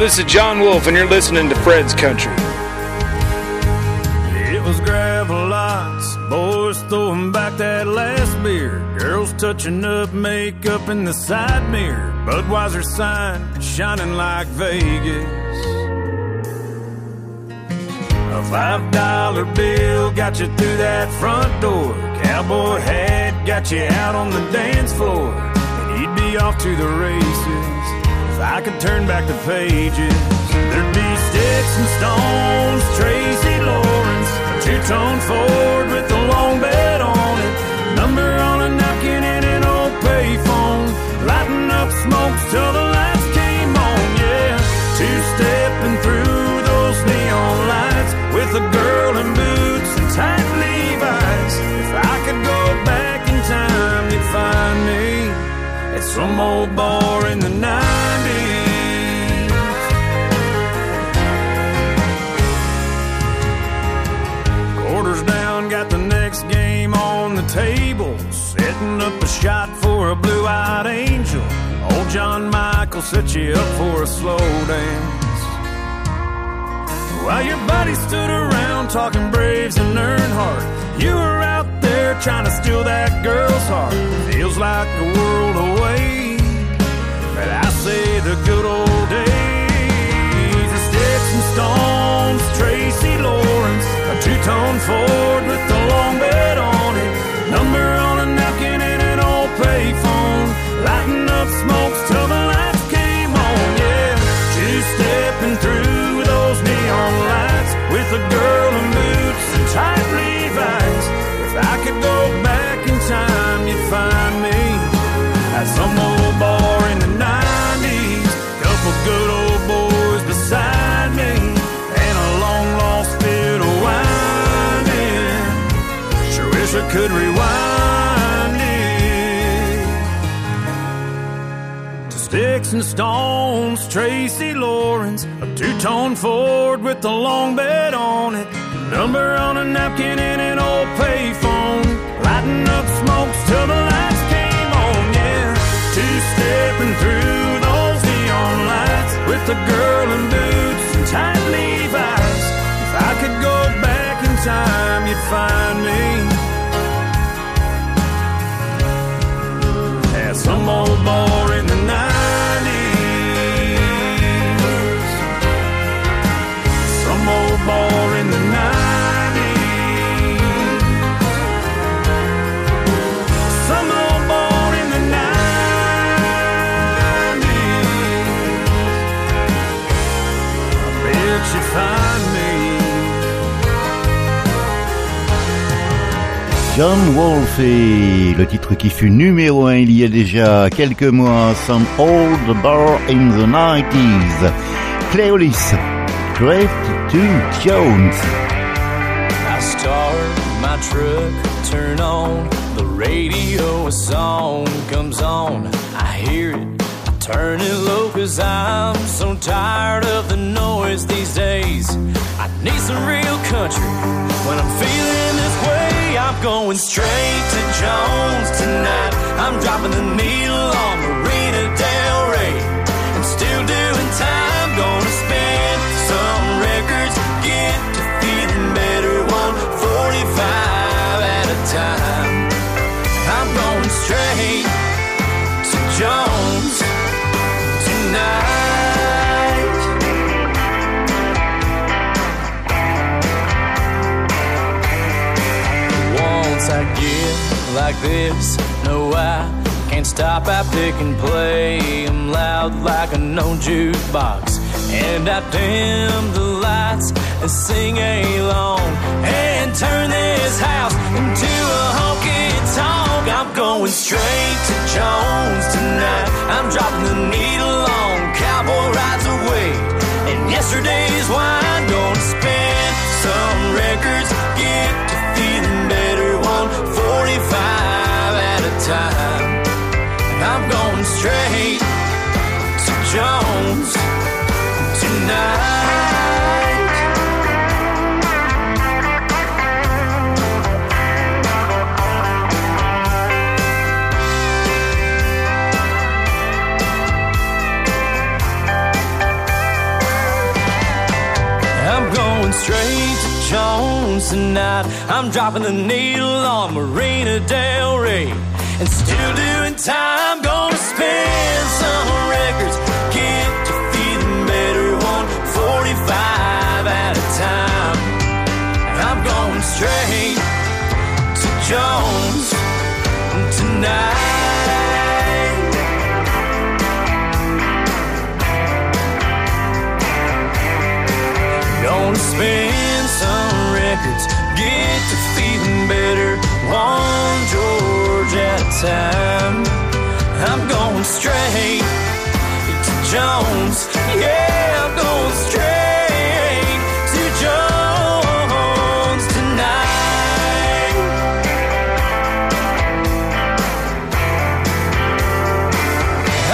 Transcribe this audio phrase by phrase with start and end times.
[0.00, 2.32] this is John Wolfe, and you're listening to Fred's Country.
[4.50, 11.04] It was gravel lots, boys throwing back that last beer, girls touching up makeup in
[11.04, 15.66] the side mirror, Budweiser sign shining like Vegas.
[18.32, 21.92] A five dollar bill got you through that front door.
[22.22, 25.30] Cowboy hat got you out on the dance floor.
[25.34, 27.69] And you'd be off to the races
[28.40, 30.16] if I could turn back the pages.
[30.72, 37.34] There'd be sticks and stones, Tracy Lawrence, a two-tone Ford with a long bed on
[37.46, 37.54] it,
[38.00, 40.88] number on a napkin and an old payphone,
[41.28, 44.00] lighting up smokes till the lights came on.
[44.24, 44.56] Yeah,
[44.96, 51.54] two-stepping through those neon lights with a girl in boots and tight Levi's.
[51.84, 55.04] If I could go back in time, you'd find me
[55.96, 57.89] at some old bar in the 90s.
[69.40, 71.42] Shot for a blue eyed angel.
[71.92, 75.40] Old John Michael set you up for a slow dance.
[77.24, 82.50] While your buddies stood around talking Braves and Earnhardt, you were out there trying to
[82.50, 83.94] steal that girl's heart.
[84.30, 86.36] Feels like a world away,
[87.34, 90.68] but I say the good old days.
[90.74, 97.12] The sticks and stones, Tracy Lawrence, a two-tone Ford with a long bed on it,
[97.50, 98.19] number on
[100.84, 102.69] lighting up smokes till the lights
[132.72, 138.46] and stones, Tracy Lawrence, a two-tone Ford with a long bed on it,
[138.90, 141.84] number on a napkin and an old payphone,
[142.22, 145.02] lighting up smokes till the lights came on.
[145.18, 145.54] Yeah,
[145.96, 152.44] two-stepping through those neon lights with a girl in boots and tight Levi's.
[152.84, 156.02] If I could go back in time, you'd find me
[160.22, 161.39] at some old bar
[186.80, 187.58] John Wolfe
[188.38, 192.98] le titre qui fut numéro un il y a déjà quelques mois, Some Old Bar
[193.10, 194.50] in the 90s.
[195.12, 195.74] Cleolis,
[196.38, 196.70] Great
[197.10, 197.18] to
[197.62, 198.16] Jones.
[199.46, 200.16] I start
[200.62, 202.48] my truck, turn on
[202.78, 205.68] the radio, a song comes on.
[205.98, 211.34] I hear it, I turn it low cause I'm so tired of the noise these
[211.34, 211.94] days.
[212.38, 213.92] I need some real country
[214.48, 215.99] when I'm feeling this way.
[216.20, 219.12] I'm going straight to Jones tonight.
[219.40, 221.19] I'm dropping the needle on Marina
[247.92, 249.42] like this, no, I
[249.90, 250.46] can't stop.
[250.46, 252.06] I pick and play.
[252.06, 254.44] I'm loud like a no jukebox.
[254.92, 257.10] And I dim the lights
[257.42, 258.86] and sing along
[259.24, 261.52] and turn this house into
[261.82, 262.46] a honky
[262.78, 263.24] tonk.
[263.38, 266.28] I'm going straight to Jones tonight.
[266.54, 269.70] I'm dropping the needle on cowboy rides away.
[270.30, 272.90] And yesterday's wine gonna spin
[273.24, 273.59] some
[280.60, 281.80] I'm going straight
[282.84, 283.92] to Jones
[285.00, 285.70] tonight.
[302.52, 304.84] straight to Jones tonight.
[305.08, 310.39] I'm dropping the needle on Marina Del Rey and still doing time.
[310.70, 312.76] Gonna spin some records,
[313.12, 314.94] get to feeling better.
[315.02, 317.98] 145 at a time.
[319.02, 320.38] I'm going straight
[321.42, 322.54] to Jones
[323.58, 324.30] tonight.
[331.82, 334.24] Gonna spin some records,
[334.54, 336.38] get to feeling better.
[336.70, 339.79] One George at a time.
[340.42, 343.88] I'm going straight to Jones.
[344.16, 346.80] Yeah, I'm going straight
[347.12, 350.96] to Jones tonight.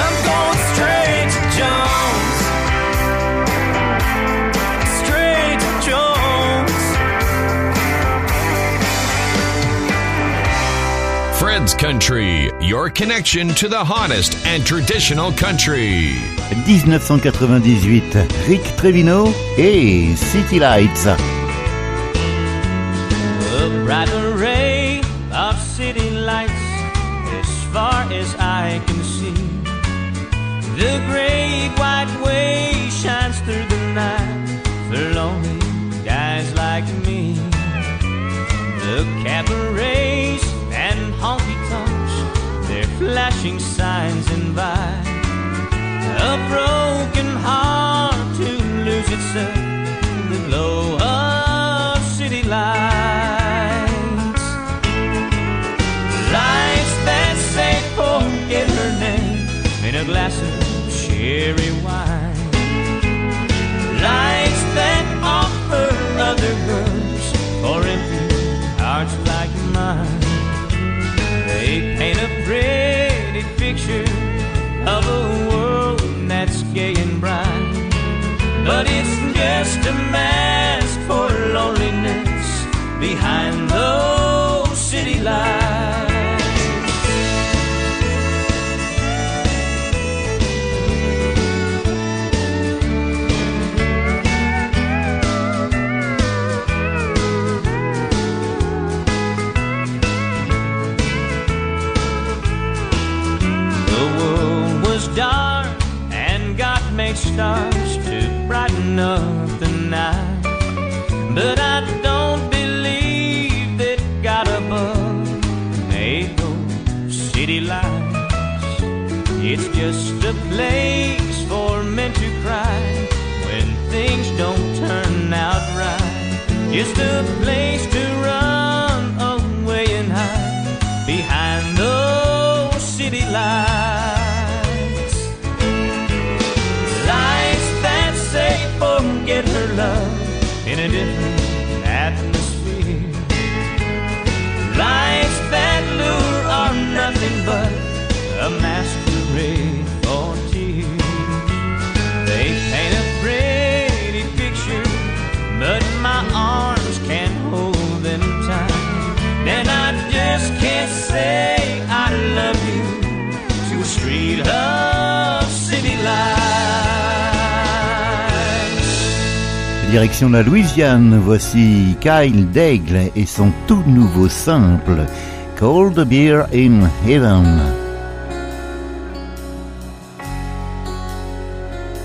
[0.03, 2.39] I'm going straight to Jones.
[4.99, 6.85] Straight to Jones.
[11.39, 16.19] Fred's Country, your connection to the hottest and traditional country.
[16.51, 19.27] 1998, Rick Trevino
[19.57, 21.07] et City Lights.
[21.07, 21.17] A
[23.85, 25.01] bright array
[25.33, 26.53] of city lights
[27.39, 29.33] as far as I can see.
[30.75, 37.35] The great white way shines through the night for lonely guys like me.
[38.81, 40.26] The cabarets
[43.17, 45.07] flashing signs invite
[46.29, 48.49] a broken heart to
[48.85, 54.45] lose itself in the glow of city lights.
[56.37, 59.49] Lights that say forget her name
[59.89, 60.51] in a glass of
[61.01, 62.16] cherry wine.
[78.77, 82.47] But it's just a mask for loneliness
[83.01, 86.16] behind those city lights.
[106.97, 110.43] Made stars to brighten up the night.
[111.35, 115.29] But I don't believe that God above
[115.91, 118.81] made those city lights.
[119.51, 122.81] It's just a place for men to cry
[123.47, 126.73] when things don't turn out right.
[126.73, 129.03] Just a place to run
[129.35, 133.96] away and hide behind those city lights.
[139.77, 140.16] Forget
[169.91, 175.07] Direction la Louisiane, voici Kyle Daigle et son tout nouveau simple
[175.57, 177.47] Cold Beer in Heaven.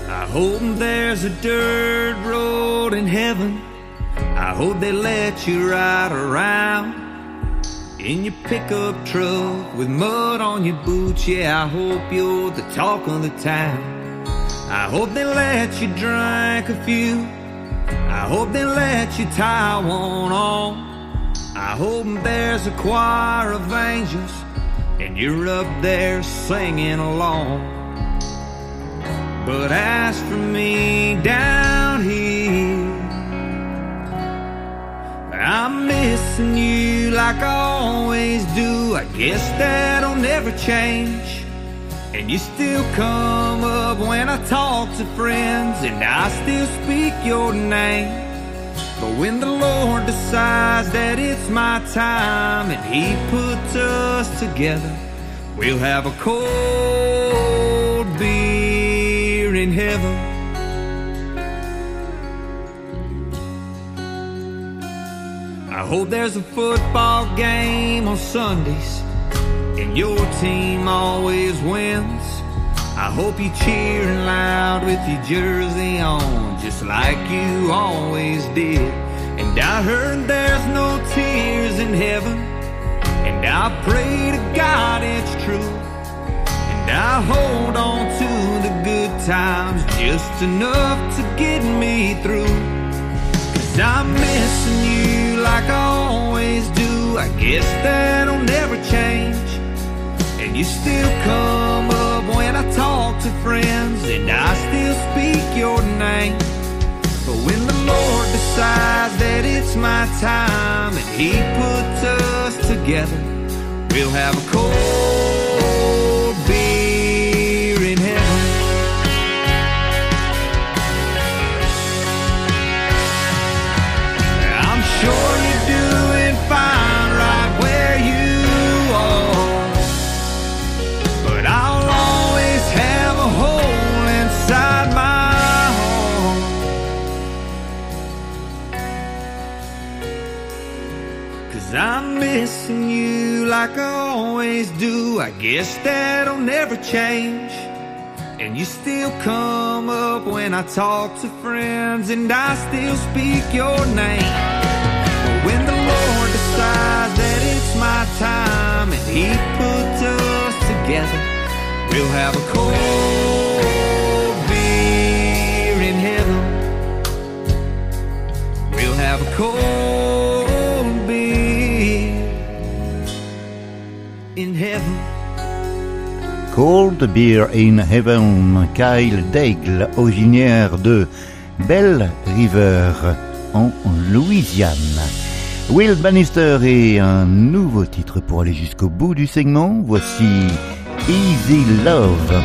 [0.08, 3.60] I hope there's a dirt road in heaven.
[4.36, 6.94] I hope they let you ride around
[7.98, 11.26] in your pickup truck with mud on your boots.
[11.26, 13.78] Yeah, I hope you're the talk of the town.
[14.70, 17.41] I hope they let you drink a few.
[18.08, 20.92] I hope they let you tie one on.
[21.56, 24.32] I hope there's a choir of angels
[25.00, 27.60] and you're up there singing along.
[29.46, 32.92] But as for me down here,
[35.32, 38.94] I'm missing you like I always do.
[38.94, 41.31] I guess that'll never change.
[42.14, 47.54] And you still come up when I talk to friends, and I still speak your
[47.54, 48.10] name.
[49.00, 54.94] But when the Lord decides that it's my time and He puts us together,
[55.56, 60.14] we'll have a cold beer in heaven.
[65.72, 69.02] I hope there's a football game on Sundays
[69.82, 72.22] and your team always wins.
[72.96, 78.78] I hope you're cheering loud with your jersey on, just like you always did.
[79.40, 82.38] And I heard there's no tears in heaven,
[83.26, 85.70] and I pray to God it's true.
[86.78, 88.30] And I hold on to
[88.66, 92.54] the good times just enough to get me through.
[93.54, 97.18] Cause I'm missing you like I always do.
[97.18, 99.31] I guess that'll never change.
[100.52, 105.80] And you still come up when I talk to friends, and I still speak your
[105.80, 106.36] name.
[107.24, 113.16] But when the Lord decides that it's my time and He puts us together,
[113.94, 115.41] we'll have a cold
[142.32, 145.20] missing you like I always do.
[145.20, 147.52] I guess that'll never change.
[148.42, 153.80] And you still come up when I talk to friends, and I still speak your
[154.04, 154.34] name.
[155.24, 159.26] But when the Lord decides that it's my time and He
[159.60, 161.20] puts us together,
[161.90, 166.40] we'll have a cold beer in heaven.
[168.76, 169.81] We'll have a cold
[176.54, 181.08] Cold Beer in Heaven, Kyle Daigle, originaire de
[181.66, 182.92] Belle River
[183.54, 183.70] en
[184.10, 184.76] Louisiane.
[185.70, 189.80] Will Bannister et un nouveau titre pour aller jusqu'au bout du segment.
[189.82, 190.46] Voici
[191.08, 192.42] Easy Love.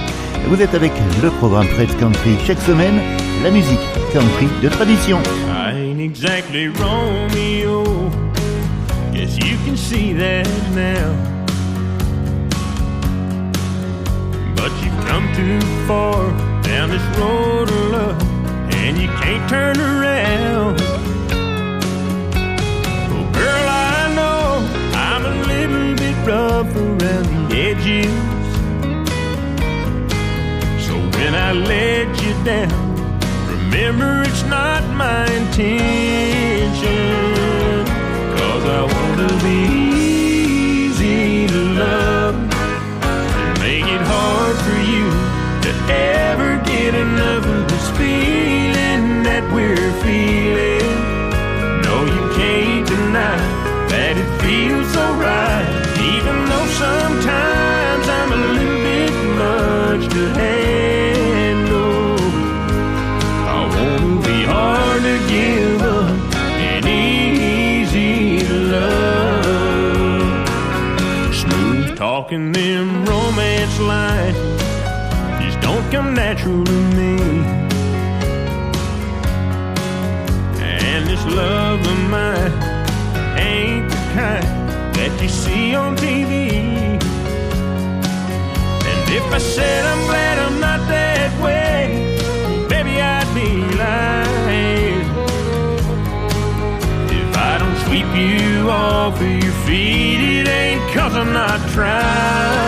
[0.48, 3.02] Vous êtes avec le programme Fred's Country chaque semaine,
[3.44, 3.80] la musique
[4.14, 5.20] country de tradition.
[5.50, 7.84] I ain't exactly Romeo.
[9.14, 11.37] Guess you can see that now.
[14.58, 16.32] But you've come too far
[16.64, 18.22] down this road of love,
[18.74, 20.82] and you can't turn around.
[23.14, 24.44] Oh, girl, I know
[25.08, 28.16] I'm a little bit rough around the edges.
[30.86, 32.88] So when I let you down,
[33.70, 37.27] Remember, it's not my intention.
[72.38, 74.38] Talking them romance lines
[75.42, 76.64] just don't come natural
[101.20, 102.67] I'm not trying.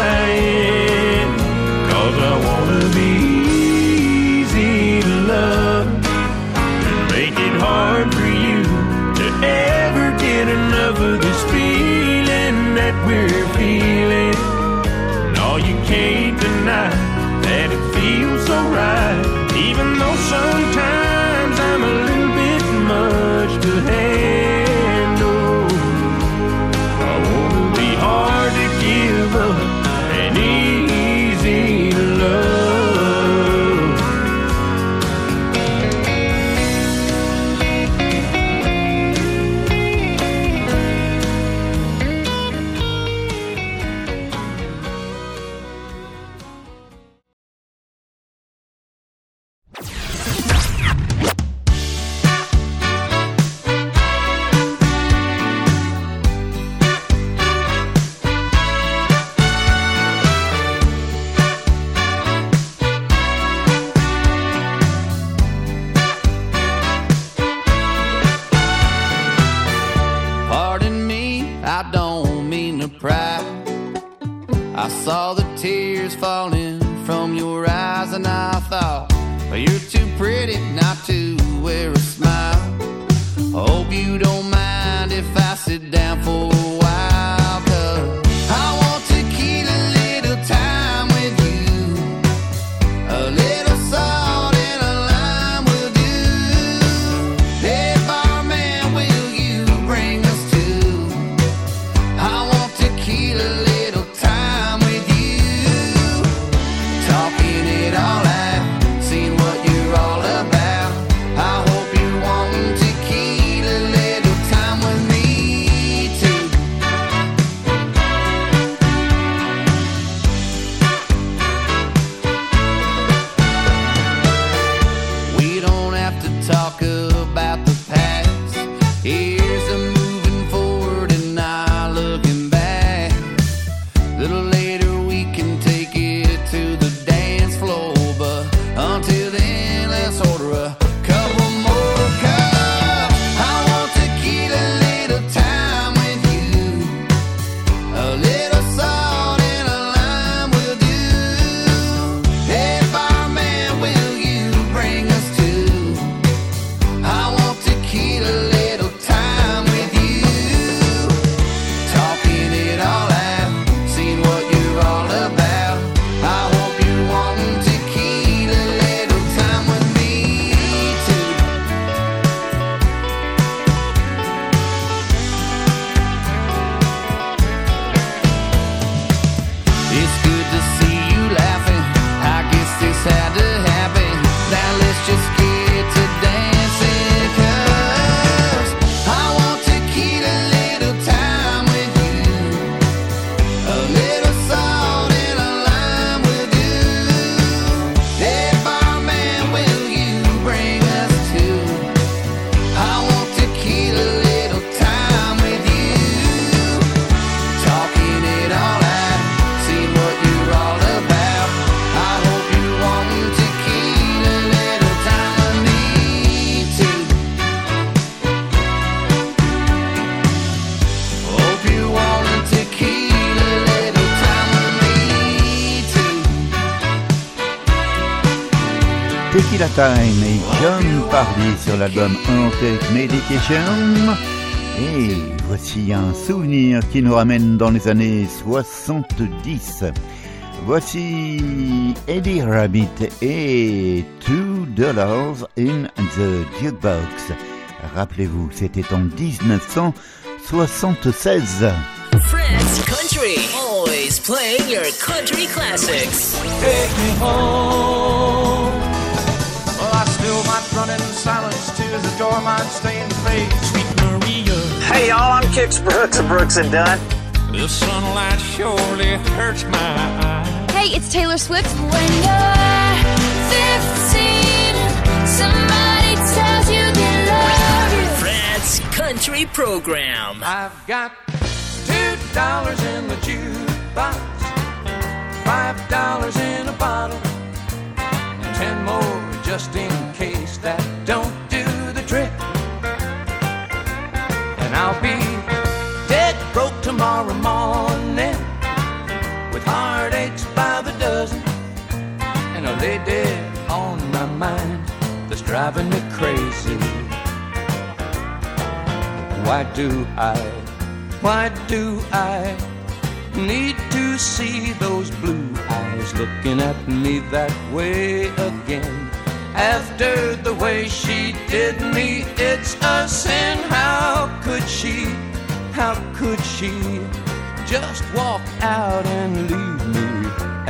[229.49, 234.13] Tequila Time et John Pardy sur l'album Haunted Medication.
[234.79, 235.15] Et
[235.47, 239.85] voici un souvenir qui nous ramène dans les années 70.
[240.67, 247.33] Voici Eddie Rabbit et Two Dollars in the Jukebox.
[247.95, 251.65] Rappelez-vous, c'était en 1976.
[252.21, 256.37] Fred's Country, always playing your country classics.
[256.61, 258.78] take me home.
[261.99, 262.63] Silence, tears the door might
[263.23, 263.69] face.
[263.71, 266.99] Sweet Maria, Hey y'all, I'm Kix Brooks of Brooks and Dunn.
[267.51, 270.71] the sunlight surely hurts my eyes.
[270.71, 271.69] Hey, it's Taylor Swift.
[271.79, 272.95] When you're
[273.49, 274.75] 15,
[275.27, 278.07] somebody tells you they love you.
[278.21, 280.41] Fred's Country Program.
[280.43, 281.11] I've got
[281.85, 284.15] two dollars in the jukebox,
[285.43, 287.17] five dollars in a bottle,
[287.97, 291.33] and ten more just in case that don't
[302.79, 304.87] lay dead on my mind
[305.27, 306.77] that's driving me crazy.
[309.45, 310.37] Why do I,
[311.21, 312.55] why do I
[313.35, 319.09] need to see those blue eyes looking at me that way again?
[319.55, 323.57] After the way she did me, it's a sin.
[323.67, 325.05] How could she,
[325.73, 326.71] how could she
[327.65, 330.08] just walk out and leave me?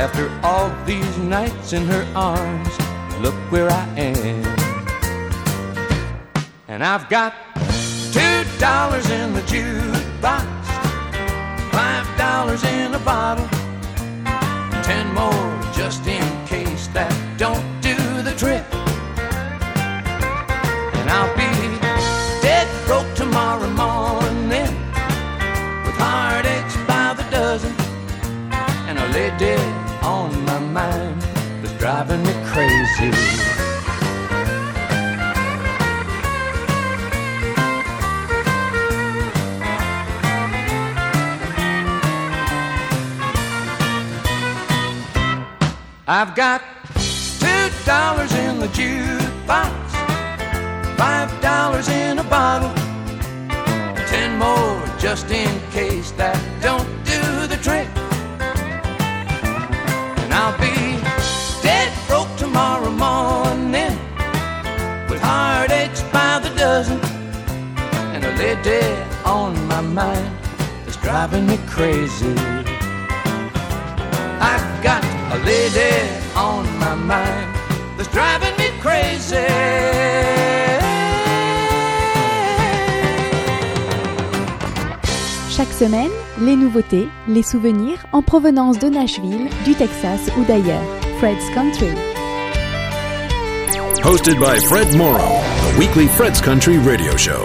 [0.00, 2.70] After all these nights in her arms,
[3.20, 4.46] look where I am.
[6.68, 7.34] And I've got
[8.10, 10.46] two dollars in the jukebox,
[11.70, 13.46] five dollars in a bottle,
[14.82, 17.69] ten more just in case that don't
[33.00, 33.12] too.
[46.06, 46.62] I've got
[47.38, 49.72] two dollars in the jukebox,
[50.98, 52.74] five dollars in a bottle,
[54.08, 57.88] ten more just in case that don't do the trick.
[60.22, 60.79] And I'll be
[69.24, 70.30] on my mind
[70.84, 72.34] that's driving me crazy.
[74.40, 77.54] I've got a lady on my mind
[77.96, 79.46] that's driving me crazy.
[85.50, 90.82] Chaque semaine, les nouveautés, les souvenirs en provenance de Nashville, du Texas ou d'ailleurs.
[91.18, 91.92] Fred's Country.
[94.02, 97.44] Hosted by Fred Morrow, the weekly Fred's Country radio show.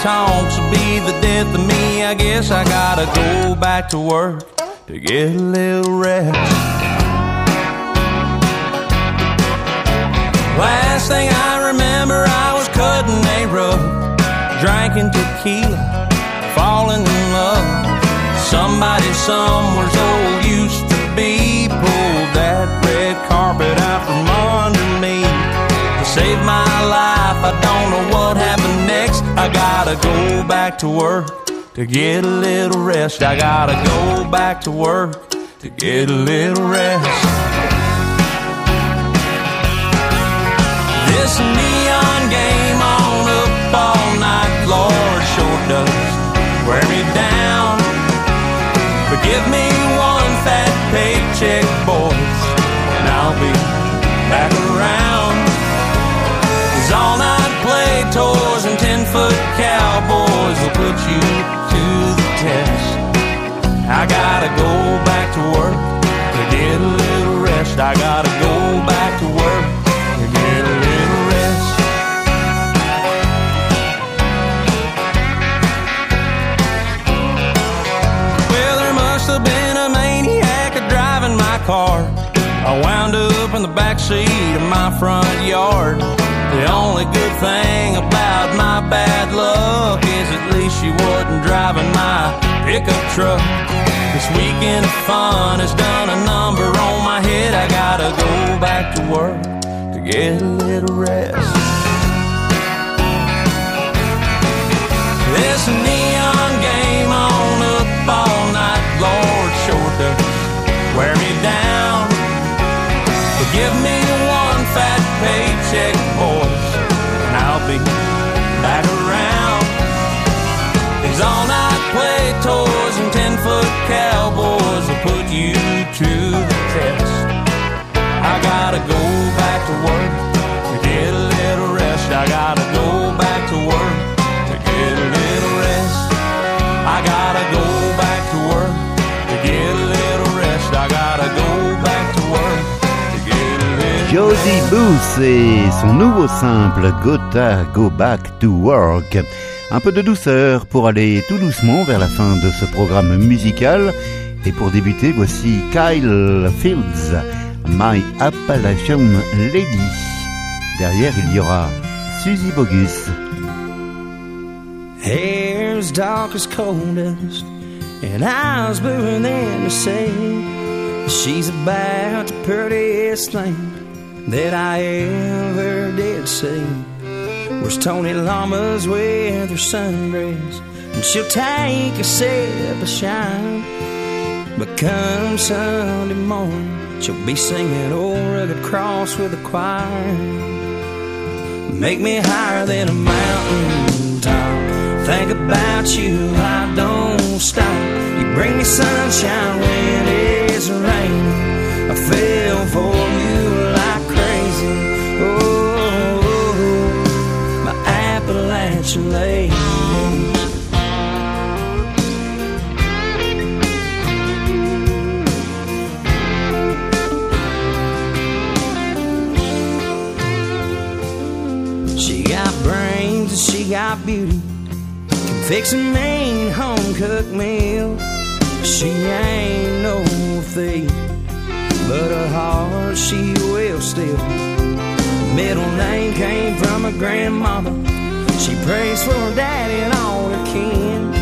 [0.00, 2.04] tonks will be the death of me.
[2.04, 4.44] I guess I gotta go back to work
[4.86, 6.34] to get a little rest.
[10.58, 13.80] Last thing I remember, I was cutting a rug,
[14.62, 16.08] drinking tequila,
[16.54, 17.86] falling in love.
[18.54, 24.26] Somebody somewhere's old used to be pulled that red carpet out from
[24.64, 25.07] under me.
[26.08, 29.22] To save my life, I don't know what happened next.
[29.36, 33.22] I gotta go back to work to get a little rest.
[33.22, 35.28] I gotta go back to work
[35.60, 37.04] to get a little rest.
[41.08, 41.77] This neon
[56.98, 61.22] all night play toys and ten foot cowboys will put you
[61.72, 61.84] to
[62.18, 62.88] the test.
[64.00, 64.72] I gotta go
[65.10, 65.78] back to work
[66.36, 67.78] to get a little rest.
[67.78, 68.54] I gotta go
[68.92, 69.64] back to work
[70.20, 71.66] to get a little rest.
[78.52, 81.98] Well, there must have been a maniac driving my car.
[82.70, 86.17] I wound up in the back seat of my front yard.
[86.54, 92.34] The only good thing about my bad luck is at least she wasn't driving my
[92.64, 93.40] pickup truck.
[94.14, 97.54] This weekend of fun has done a number on my head.
[97.54, 98.30] I gotta go
[98.60, 99.40] back to work
[99.92, 101.54] to get a little rest.
[105.36, 110.18] This neon game on up all night, Lord, sure does
[110.96, 112.08] wear me down.
[113.36, 116.37] But give me one fat paycheck, boys,
[144.38, 149.18] Josie Booth et son nouveau simple Gotha Go Back to Work.
[149.70, 153.92] Un peu de douceur pour aller tout doucement vers la fin de ce programme musical.
[154.44, 157.14] Et pour débuter, voici Kyle Fields,
[157.66, 159.00] My Appalachian
[159.52, 159.66] Lady.
[160.78, 161.68] Derrière, il y aura
[162.22, 163.10] Suzy Bogus.
[165.02, 167.44] Hair's dark as coal dust,
[168.02, 171.08] and eyes the sea.
[171.08, 173.77] She's about the prettiest thing
[174.30, 176.64] that I ever did see.
[177.62, 180.60] was Tony Lamas with her sundress?
[180.94, 183.62] And she'll take a sip of shine.
[184.58, 190.12] But come Sunday morning, she'll be singing Old Rugged Cross with the choir.
[191.72, 195.06] Make me higher than a mountain top.
[195.06, 197.78] Think about you, I don't stop.
[198.18, 201.90] You bring me sunshine when it's raining.
[201.90, 203.57] I feel for you
[205.20, 206.22] oh,
[207.64, 207.74] my
[222.62, 224.40] brains she got beauty.
[225.08, 227.98] Can fix a main home cooked meal.
[228.62, 230.04] She ain't no
[230.42, 230.90] thief,
[231.88, 234.47] but her heart she will steal.
[235.38, 237.70] Middle name came from her grandmother.
[238.40, 241.12] She prays for her daddy and all her kin.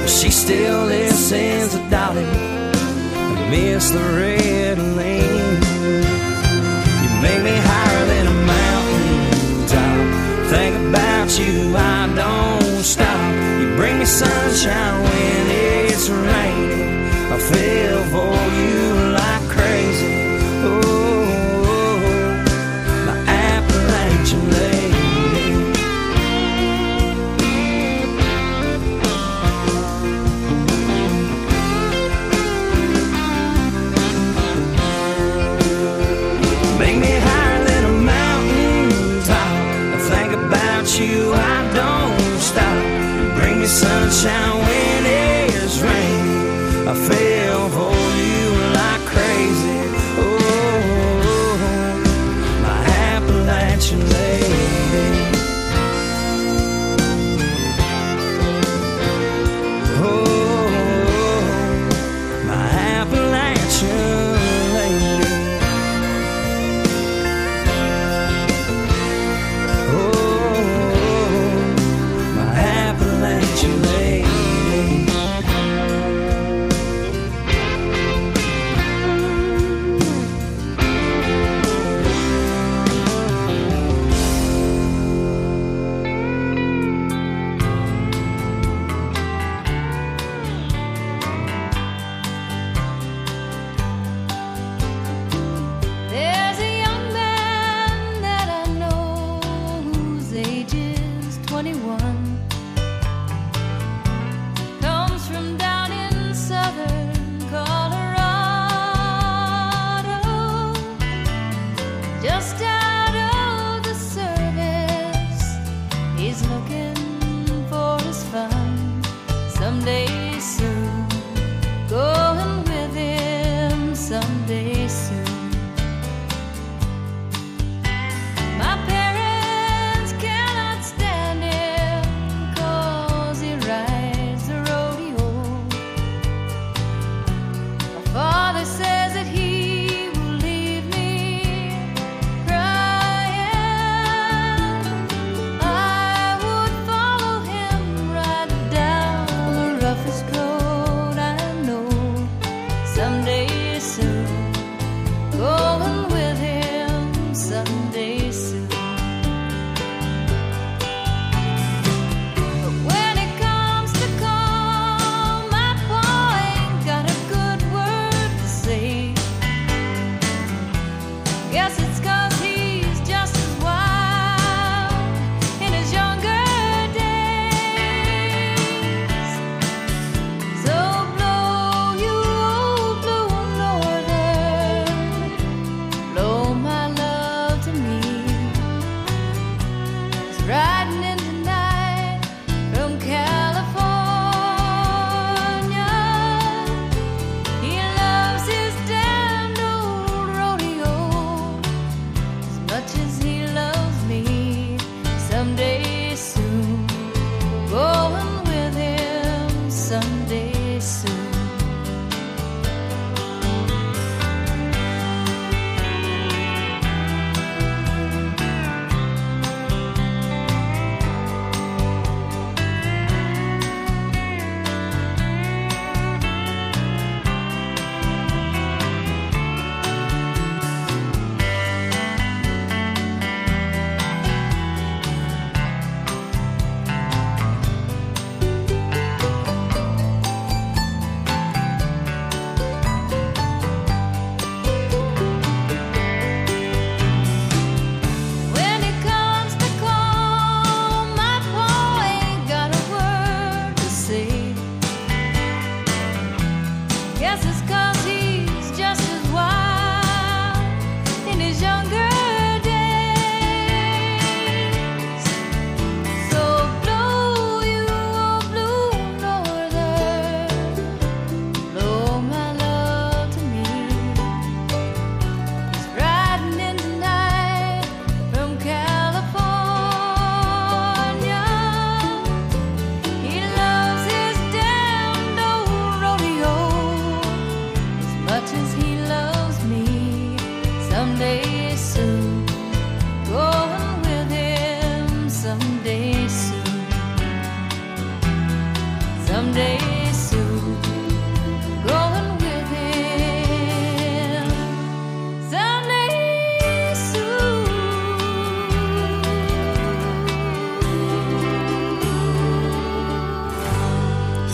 [0.00, 5.58] But she still listens to Dolly and miss the red lane.
[7.02, 10.06] You make me higher than a mountain top.
[10.52, 13.34] Think about you, I don't stop.
[13.60, 17.08] You bring me sunshine when it's raining.
[17.34, 18.95] I feel for you
[46.86, 46.96] rain.
[46.96, 48.05] I feel for
[112.36, 112.65] just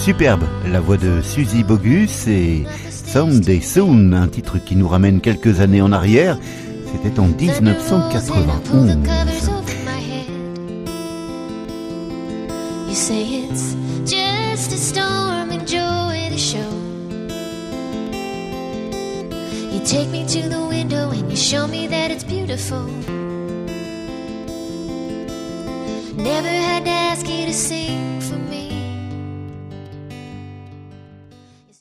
[0.03, 2.65] Superbe, la voix de Suzy Bogus et
[3.13, 6.39] Someday Soon, un titre qui nous ramène quelques années en arrière.
[6.87, 8.97] C'était en 1991.
[12.89, 16.57] You say it's just a storm, enjoy the show.
[19.71, 22.87] You take me to the window and you show me that it's beautiful.
[26.17, 28.22] Never had to ask you to sing